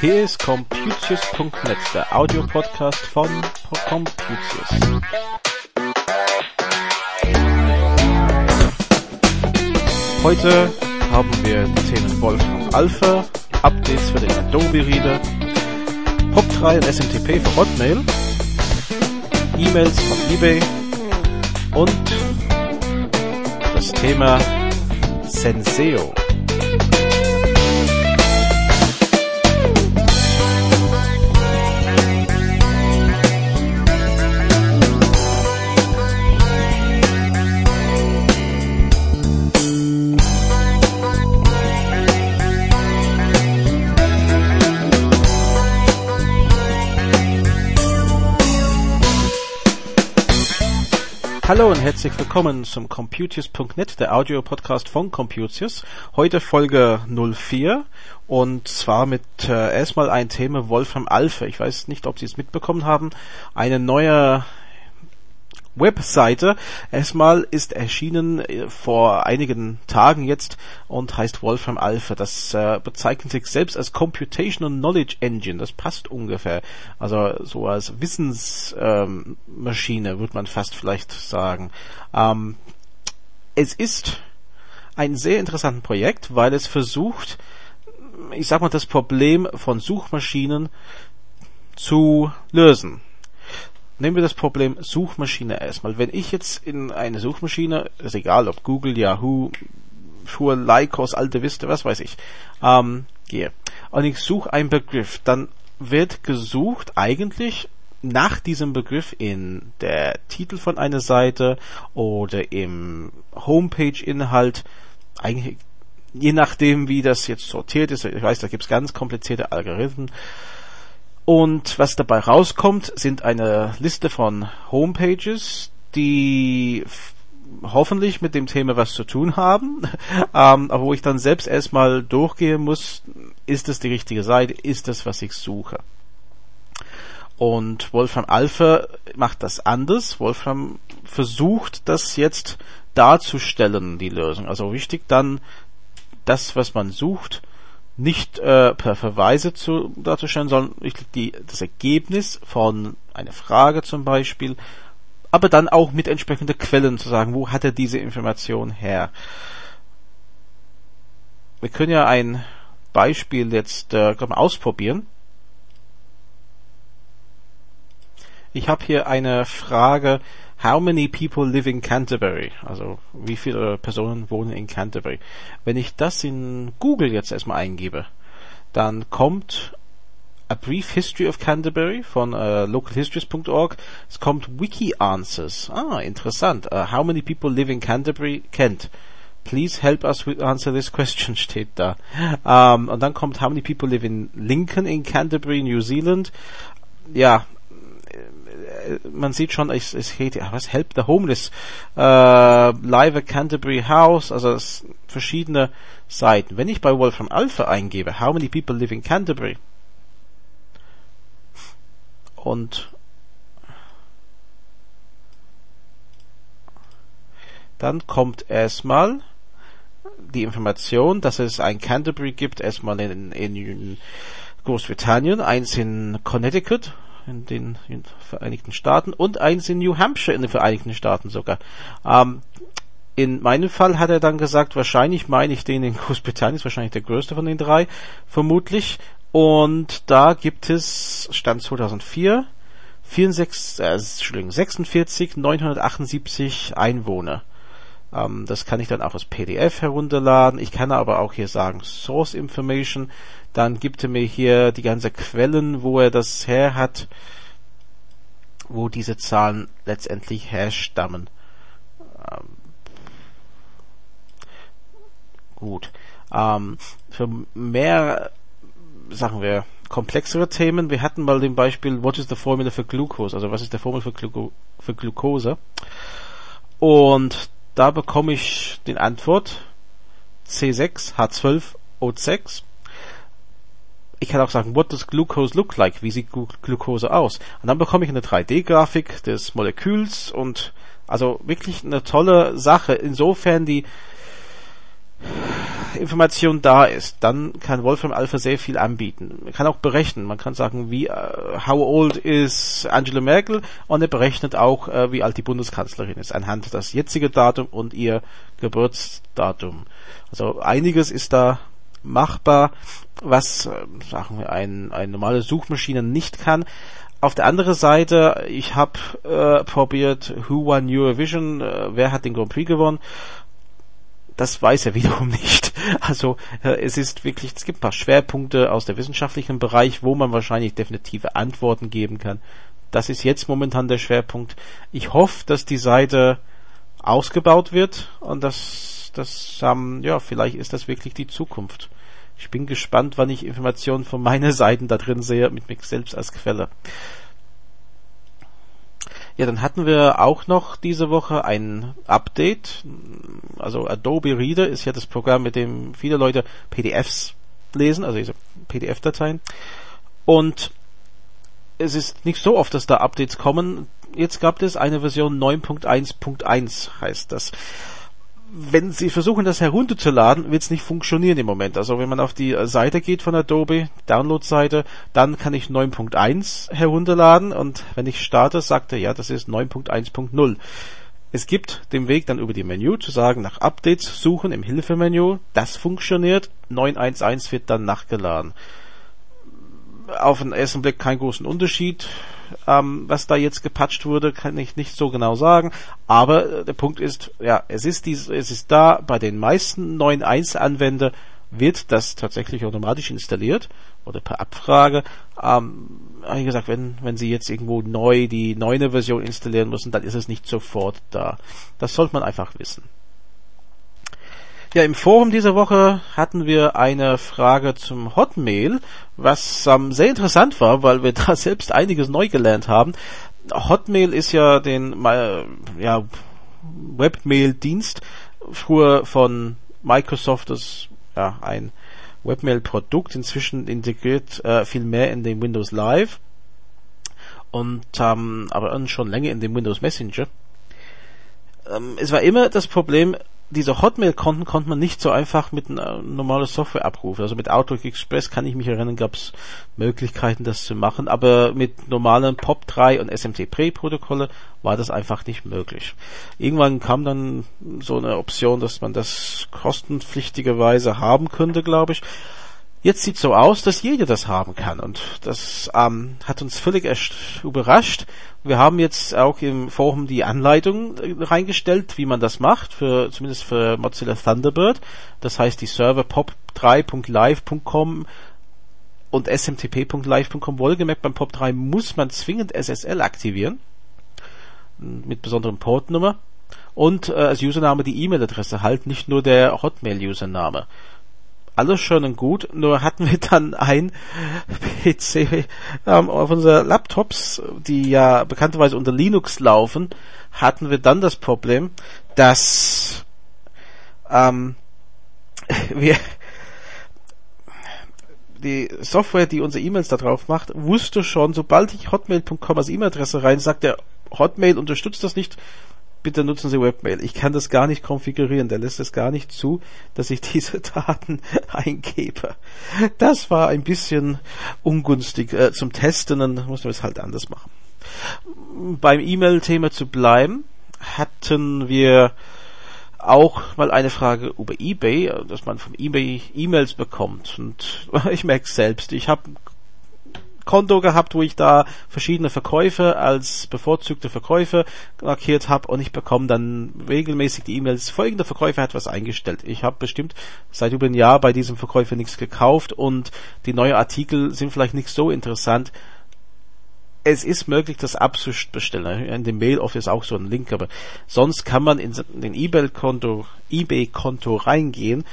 [0.00, 3.28] Hier ist Computius.net, der Audiopodcast von
[3.88, 4.68] Computius.
[10.24, 10.72] Heute
[11.12, 13.24] haben wir die Themen Wolfram Alpha,
[13.62, 15.20] Updates für den Adobe Reader,
[16.34, 18.04] POP3 und SMTP für Hotmail,
[19.58, 20.60] E-Mails von eBay
[21.74, 21.90] und
[23.74, 24.38] das Thema
[25.24, 26.12] Senseo.
[51.48, 55.84] Hallo und herzlich willkommen zum Computius.net, der Audio-Podcast von Computius.
[56.16, 57.84] Heute Folge 04
[58.26, 61.44] und zwar mit äh, erstmal ein Thema Wolfram Alpha.
[61.44, 63.10] Ich weiß nicht, ob Sie es mitbekommen haben.
[63.54, 64.44] Eine neue
[65.76, 66.56] Webseite.
[66.90, 70.56] Erstmal ist erschienen äh, vor einigen Tagen jetzt
[70.88, 72.14] und heißt Wolfram Alpha.
[72.14, 75.58] Das äh, bezeichnet sich selbst als Computational Knowledge Engine.
[75.58, 76.62] Das passt ungefähr.
[76.98, 81.70] Also so als Wissensmaschine ähm, würde man fast vielleicht sagen.
[82.12, 82.56] Ähm,
[83.54, 84.20] es ist
[84.96, 87.38] ein sehr interessantes Projekt, weil es versucht,
[88.32, 90.70] ich sag mal, das Problem von Suchmaschinen
[91.76, 93.02] zu lösen.
[93.98, 95.96] Nehmen wir das Problem Suchmaschine erstmal.
[95.98, 99.50] Wenn ich jetzt in eine Suchmaschine, ist egal ob Google, Yahoo,
[100.26, 102.16] Shure, Lycos, Alte Vista, was weiß ich,
[102.62, 103.52] ähm, gehe
[103.90, 107.68] und ich suche einen Begriff, dann wird gesucht eigentlich
[108.02, 111.58] nach diesem Begriff in der Titel von einer Seite
[111.94, 114.64] oder im Homepage-Inhalt,
[115.18, 115.56] eigentlich
[116.12, 118.04] je nachdem, wie das jetzt sortiert ist.
[118.04, 120.10] Ich weiß, da gibt es ganz komplizierte Algorithmen.
[121.26, 126.84] Und was dabei rauskommt, sind eine Liste von Homepages, die
[127.62, 129.82] hoffentlich mit dem Thema was zu tun haben,
[130.34, 133.02] ähm, aber wo ich dann selbst erstmal durchgehen muss,
[133.44, 135.80] ist es die richtige Seite, ist es, was ich suche.
[137.38, 140.20] Und Wolfram Alpha macht das anders.
[140.20, 142.56] Wolfram versucht das jetzt
[142.94, 144.46] darzustellen, die Lösung.
[144.46, 145.40] Also wichtig dann,
[146.24, 147.42] das, was man sucht,
[147.96, 150.74] nicht äh, per Verweise zu, darzustellen, sondern
[151.14, 154.56] die, das Ergebnis von einer Frage zum Beispiel,
[155.30, 159.10] aber dann auch mit entsprechenden Quellen zu sagen, wo hat er diese Information her.
[161.60, 162.44] Wir können ja ein
[162.92, 165.06] Beispiel jetzt äh, mal ausprobieren.
[168.52, 170.20] Ich habe hier eine Frage,
[170.62, 172.50] How many people live in Canterbury?
[172.64, 175.18] Also wie viele Personen wohnen in Canterbury?
[175.64, 178.06] Wenn ich das in Google jetzt erstmal eingebe,
[178.72, 179.72] dann kommt
[180.48, 183.76] A Brief History of Canterbury von uh, localhistories.org.
[184.08, 185.70] Es kommt Wiki Answers.
[185.70, 186.72] Ah, interessant.
[186.72, 188.44] Uh, how many people live in Canterbury?
[188.52, 188.88] Kent.
[189.42, 191.96] Please help us answer this question steht da.
[192.44, 196.32] Um, und dann kommt How many people live in Lincoln in Canterbury, New Zealand?
[197.12, 197.44] Ja,
[199.10, 201.50] man sieht schon, es, es geht, was Help the Homeless,
[201.96, 205.70] äh, Live at Canterbury House, also es verschiedene
[206.08, 206.56] Seiten.
[206.56, 209.56] Wenn ich bei Wolfram Alpha eingebe, how many people live in Canterbury?
[212.36, 212.92] Und
[217.78, 219.20] dann kommt erstmal
[220.18, 223.98] die Information, dass es ein Canterbury gibt, erstmal in, in
[224.64, 226.92] Großbritannien, eins in Connecticut,
[227.26, 231.30] in den, in den Vereinigten Staaten und eins in New Hampshire in den Vereinigten Staaten
[231.30, 231.58] sogar.
[232.04, 232.42] Ähm,
[233.14, 236.92] in meinem Fall hat er dann gesagt, wahrscheinlich meine ich den in Großbritannien, ist wahrscheinlich
[236.92, 237.88] der größte von den drei,
[238.26, 238.98] vermutlich.
[239.32, 242.46] Und da gibt es, Stand 2004,
[243.02, 247.42] 64, äh, 46, 978 Einwohner.
[248.12, 250.58] Ähm, das kann ich dann auch als PDF herunterladen.
[250.58, 253.10] Ich kann aber auch hier sagen Source Information.
[253.56, 257.08] Dann gibt er mir hier die ganze Quellen, wo er das her hat,
[258.68, 261.30] wo diese Zahlen letztendlich herstammen.
[262.30, 262.48] Ähm,
[265.54, 265.90] gut.
[266.30, 266.76] Ähm,
[267.08, 268.30] für mehr,
[269.08, 273.34] sagen wir, komplexere Themen, wir hatten mal den Beispiel, what is the formula for glucose?
[273.34, 275.56] Also was ist der Formel für, Gluco für Glucose?
[276.78, 279.62] Und da bekomme ich den Antwort
[280.46, 282.64] C6H12O6
[284.18, 286.02] ich kann auch sagen, what does glucose look like?
[286.02, 286.28] Wie sieht
[286.62, 287.38] Glucose aus?
[287.62, 290.72] Und dann bekomme ich eine 3D-Grafik des Moleküls und
[291.06, 292.94] also wirklich eine tolle Sache.
[292.94, 293.84] Insofern die
[295.98, 299.38] Information da ist, dann kann Wolfram Alpha sehr viel anbieten.
[299.44, 300.26] Man kann auch berechnen.
[300.26, 305.12] Man kann sagen, wie uh, how old is Angela Merkel und er berechnet auch, uh,
[305.12, 308.22] wie alt die Bundeskanzlerin ist anhand das jetzige Datum und ihr
[308.60, 309.86] Geburtsdatum.
[310.30, 311.60] Also einiges ist da
[312.02, 312.72] machbar,
[313.22, 316.64] was äh, sagen wir ein, eine normale Suchmaschine nicht kann.
[317.20, 322.34] Auf der anderen Seite, ich habe äh, probiert, Who won Eurovision, äh, wer hat den
[322.34, 322.98] Grand Prix gewonnen?
[324.36, 325.72] Das weiß er wiederum nicht.
[326.00, 330.14] Also äh, es ist wirklich, es gibt ein paar Schwerpunkte aus der wissenschaftlichen Bereich, wo
[330.14, 332.40] man wahrscheinlich definitive Antworten geben kann.
[332.90, 334.56] Das ist jetzt momentan der Schwerpunkt.
[334.92, 336.38] Ich hoffe, dass die Seite
[337.02, 341.88] ausgebaut wird und dass das, ähm, ja, vielleicht ist das wirklich die Zukunft.
[342.38, 346.14] Ich bin gespannt, wann ich Informationen von meiner Seiten da drin sehe, mit mich selbst
[346.14, 346.68] als Quelle.
[349.36, 352.84] Ja, dann hatten wir auch noch diese Woche ein Update.
[353.58, 357.34] Also Adobe Reader ist ja das Programm, mit dem viele Leute PDFs
[357.74, 358.34] lesen, also diese
[358.68, 359.40] PDF-Dateien.
[360.24, 360.70] Und
[361.78, 363.88] es ist nicht so oft, dass da Updates kommen.
[364.14, 367.52] Jetzt gab es eine Version 9.1.1 heißt das
[368.58, 371.76] wenn Sie versuchen, das herunterzuladen, wird es nicht funktionieren im Moment.
[371.76, 377.52] Also wenn man auf die Seite geht von Adobe, Download-Seite, dann kann ich 9.1 herunterladen
[377.52, 380.56] und wenn ich starte, sagt er, ja, das ist 9.1.0.
[381.32, 385.36] Es gibt den Weg dann über die Menü zu sagen, nach Updates suchen im Hilfemenü.
[385.52, 386.48] Das funktioniert.
[386.70, 388.54] 9.1.1 wird dann nachgeladen.
[390.18, 392.08] Auf den ersten Blick keinen großen Unterschied.
[392.66, 395.72] Ähm, was da jetzt gepatcht wurde, kann ich nicht so genau sagen.
[396.06, 399.00] Aber äh, der Punkt ist, ja, es ist dies, es ist da.
[399.06, 401.12] Bei den meisten neuen 1-Anwender
[401.50, 403.68] wird das tatsächlich automatisch installiert
[404.04, 405.02] oder per Abfrage.
[405.42, 405.88] Ähm,
[406.32, 410.14] wie gesagt, wenn, wenn Sie jetzt irgendwo neu die neue Version installieren müssen, dann ist
[410.14, 411.38] es nicht sofort da.
[411.78, 412.82] Das sollte man einfach wissen.
[414.76, 418.80] Ja, im Forum dieser Woche hatten wir eine Frage zum Hotmail,
[419.16, 422.92] was ähm, sehr interessant war, weil wir da selbst einiges neu gelernt haben.
[423.54, 425.44] Hotmail ist ja den äh,
[425.78, 426.04] ja,
[426.98, 428.02] Webmail-Dienst
[428.52, 431.72] früher von Microsoft, das ja ein
[432.24, 436.20] Webmail-Produkt, inzwischen integriert äh, viel mehr in den Windows Live
[437.50, 440.26] und ähm, aber schon länger in den Windows Messenger.
[441.66, 443.16] Ähm, es war immer das Problem,
[443.50, 447.22] diese Hotmail-Konten konnte man nicht so einfach mit einer normalen Software abrufen.
[447.22, 449.32] Also mit Outlook Express kann ich mich erinnern, gab es
[449.76, 454.28] Möglichkeiten, das zu machen, aber mit normalen POP3 und SMTP-Protokolle
[454.62, 455.94] war das einfach nicht möglich.
[456.38, 457.44] Irgendwann kam dann
[457.80, 462.02] so eine Option, dass man das kostenpflichtigerweise haben könnte, glaube ich.
[462.86, 466.84] Jetzt sieht so aus, dass jeder das haben kann und das ähm, hat uns völlig
[467.42, 468.06] überrascht.
[468.44, 473.10] Wir haben jetzt auch im Forum die Anleitung äh, reingestellt, wie man das macht, für
[473.10, 474.80] zumindest für Mozilla Thunderbird.
[475.20, 478.06] Das heißt, die Server pop3.live.com
[479.10, 483.58] und smtp.live.com wohlgemerkt beim POP3 muss man zwingend SSL aktivieren
[484.78, 486.18] mit besonderem Portnummer
[486.76, 490.68] und äh, als Username die E-Mail-Adresse halt nicht nur der Hotmail-Username
[491.56, 493.90] alles schön und gut, nur hatten wir dann ein
[494.84, 495.46] PC
[495.86, 499.90] ähm, auf unseren Laptops, die ja bekannterweise unter Linux laufen,
[500.32, 501.70] hatten wir dann das Problem,
[502.14, 503.04] dass
[504.10, 504.54] ähm,
[505.70, 505.96] wir
[508.38, 513.22] die Software, die unsere E-Mails da drauf macht, wusste schon, sobald ich hotmail.com als E-Mail-Adresse
[513.22, 513.78] rein, sagt der
[514.16, 515.36] Hotmail unterstützt das nicht,
[516.02, 517.02] bitte nutzen Sie Webmail.
[517.02, 518.48] Ich kann das gar nicht konfigurieren.
[518.48, 519.60] Der lässt es gar nicht zu,
[519.94, 522.36] dass ich diese Daten eingebe.
[522.98, 524.18] Das war ein bisschen
[524.62, 527.50] ungünstig äh, zum Testen, dann mussten wir es halt anders machen.
[528.80, 530.44] Beim E-Mail-Thema zu bleiben,
[530.80, 532.12] hatten wir
[532.98, 537.38] auch mal eine Frage über eBay, dass man vom eBay E-Mails bekommt.
[537.38, 539.22] Und ich merke selbst, ich habe
[540.46, 544.64] Konto gehabt, wo ich da verschiedene Verkäufe als bevorzugte Verkäufe
[545.02, 549.40] markiert habe und ich bekomme dann regelmäßig die E-Mails, folgender Verkäufer hat was eingestellt.
[549.44, 550.14] Ich habe bestimmt
[550.50, 553.10] seit über einem Jahr bei diesem Verkäufer nichts gekauft und
[553.44, 555.72] die neuen Artikel sind vielleicht nicht so interessant.
[557.02, 559.06] Es ist möglich, das abzubestellen.
[559.06, 560.66] In dem Mail Office auch so ein Link, aber
[561.06, 565.04] sonst kann man in den eBay-Konto eBay-Konto reingehen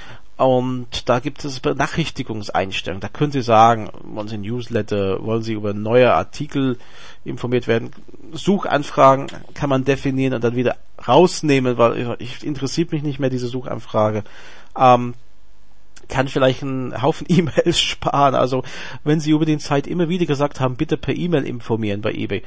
[0.44, 3.02] und da gibt es Benachrichtigungseinstellungen.
[3.02, 6.78] Da können Sie sagen, wollen Sie Newsletter, wollen Sie über neue Artikel
[7.24, 7.92] informiert werden.
[8.32, 13.48] Suchanfragen kann man definieren und dann wieder rausnehmen, weil ich, interessiert mich nicht mehr diese
[13.48, 14.24] Suchanfrage.
[14.78, 15.14] Ähm,
[16.10, 18.36] kann vielleicht einen Haufen E-Mails sparen.
[18.36, 18.64] Also
[19.04, 22.44] wenn Sie über die Zeit immer wieder gesagt haben, bitte per E-Mail informieren bei eBay.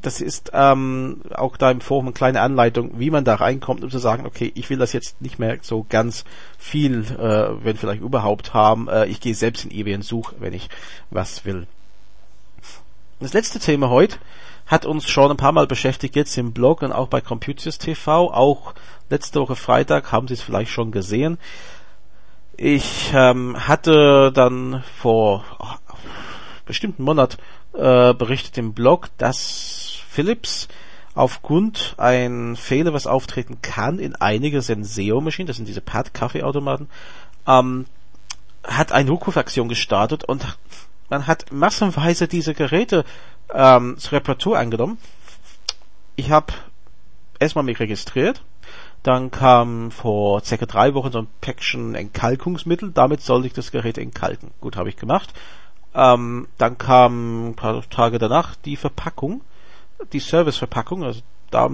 [0.00, 3.90] Das ist ähm, auch da im Forum eine kleine Anleitung, wie man da reinkommt, um
[3.90, 6.24] zu sagen, okay, ich will das jetzt nicht mehr so ganz
[6.58, 8.88] viel, äh, wenn vielleicht überhaupt haben.
[8.88, 10.68] Äh, ich gehe selbst in eBay und suche, wenn ich
[11.10, 11.66] was will.
[13.20, 14.18] Das letzte Thema heute
[14.66, 18.32] hat uns schon ein paar Mal beschäftigt, jetzt im Blog und auch bei Computers TV.
[18.32, 18.74] Auch
[19.08, 21.38] letzte Woche Freitag haben Sie es vielleicht schon gesehen.
[22.56, 25.96] Ich ähm, hatte dann vor oh,
[26.64, 27.38] bestimmten Monat
[27.76, 30.68] äh, berichtet im Blog, dass Philips
[31.14, 36.88] aufgrund ein Fehler, was auftreten kann in einige Senseo-Maschinen, das sind diese Pad-Kaffeeautomaten,
[37.46, 37.86] ähm,
[38.64, 40.44] hat eine Rückrufaktion gestartet und
[41.08, 43.04] man hat massenweise diese Geräte
[43.52, 44.98] ähm, zur Reparatur angenommen.
[46.16, 46.52] Ich habe
[47.38, 48.42] erstmal mich registriert,
[49.02, 53.98] dann kam vor circa drei Wochen so ein Päckchen Entkalkungsmittel, damit sollte ich das Gerät
[53.98, 54.50] entkalken.
[54.60, 55.32] Gut, habe ich gemacht.
[55.96, 59.40] Ähm, dann kam ein paar Tage danach die Verpackung,
[60.12, 61.70] die Serviceverpackung, also da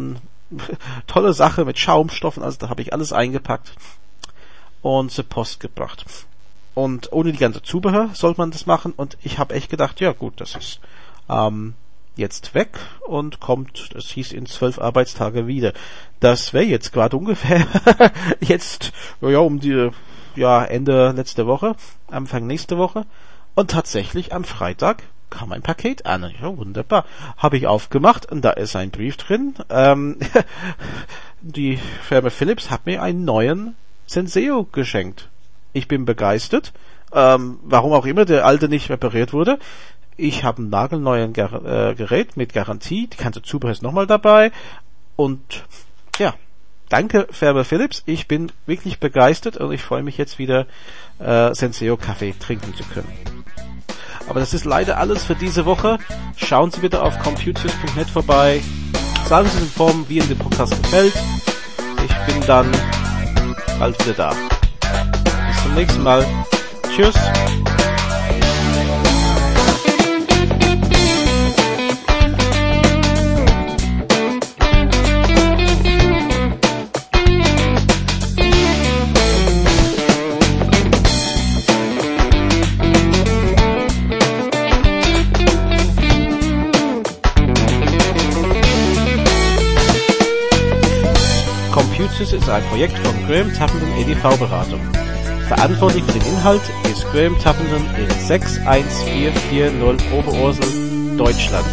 [1.09, 3.73] tolle Sache mit Schaumstoffen, also da habe ich alles eingepackt
[4.81, 6.07] und zur Post gebracht.
[6.75, 8.93] Und ohne die ganze Zubehör sollte man das machen.
[8.97, 10.81] Und ich habe echt gedacht, ja gut, das ist
[11.29, 11.75] ähm,
[12.17, 15.73] jetzt weg und kommt, das hieß in zwölf Arbeitstage wieder.
[16.21, 17.67] Das wäre jetzt gerade ungefähr
[18.41, 19.91] jetzt, ja, um die,
[20.37, 21.75] ja, Ende letzte Woche,
[22.09, 23.05] Anfang nächste Woche.
[23.54, 26.30] Und tatsächlich am Freitag kam ein Paket an.
[26.40, 27.04] Ja, wunderbar.
[27.37, 29.54] Habe ich aufgemacht und da ist ein Brief drin.
[29.71, 30.18] Ähm,
[31.40, 33.75] die Firma Philips hat mir einen neuen
[34.06, 35.28] Senseo geschenkt.
[35.73, 36.73] Ich bin begeistert.
[37.12, 39.59] Ähm, warum auch immer der alte nicht repariert wurde.
[40.16, 43.06] Ich habe ein nagelneues Ger äh, Gerät mit Garantie.
[43.06, 44.52] Die ganze Zubehör ist nochmal dabei.
[45.16, 45.64] Und
[46.18, 46.35] ja,
[46.88, 48.02] danke Färber Philips.
[48.06, 50.66] Ich bin wirklich begeistert und ich freue mich jetzt wieder
[51.18, 53.42] äh, Senseo Kaffee trinken zu können.
[54.29, 55.99] Aber das ist leider alles für diese Woche.
[56.37, 58.62] Schauen Sie bitte auf computers.net vorbei.
[59.29, 61.14] Sagen Sie in Form, wie Ihnen der Podcast gefällt.
[62.05, 62.71] Ich bin dann
[63.79, 64.35] bald wieder da
[65.62, 66.25] zum nächsten Mal.
[66.95, 67.14] Tschüss.
[92.52, 94.80] Ein Projekt von Graham Tappenden EDV Beratung.
[95.49, 101.66] Verantwortlich für den Inhalt ist Graham Tappenden in 61440 Oberursel, Deutschland.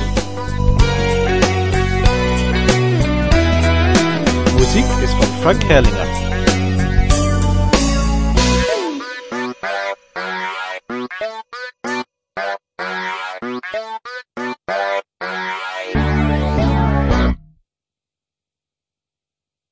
[4.53, 6.28] Musik ist von Frank Herrlinger.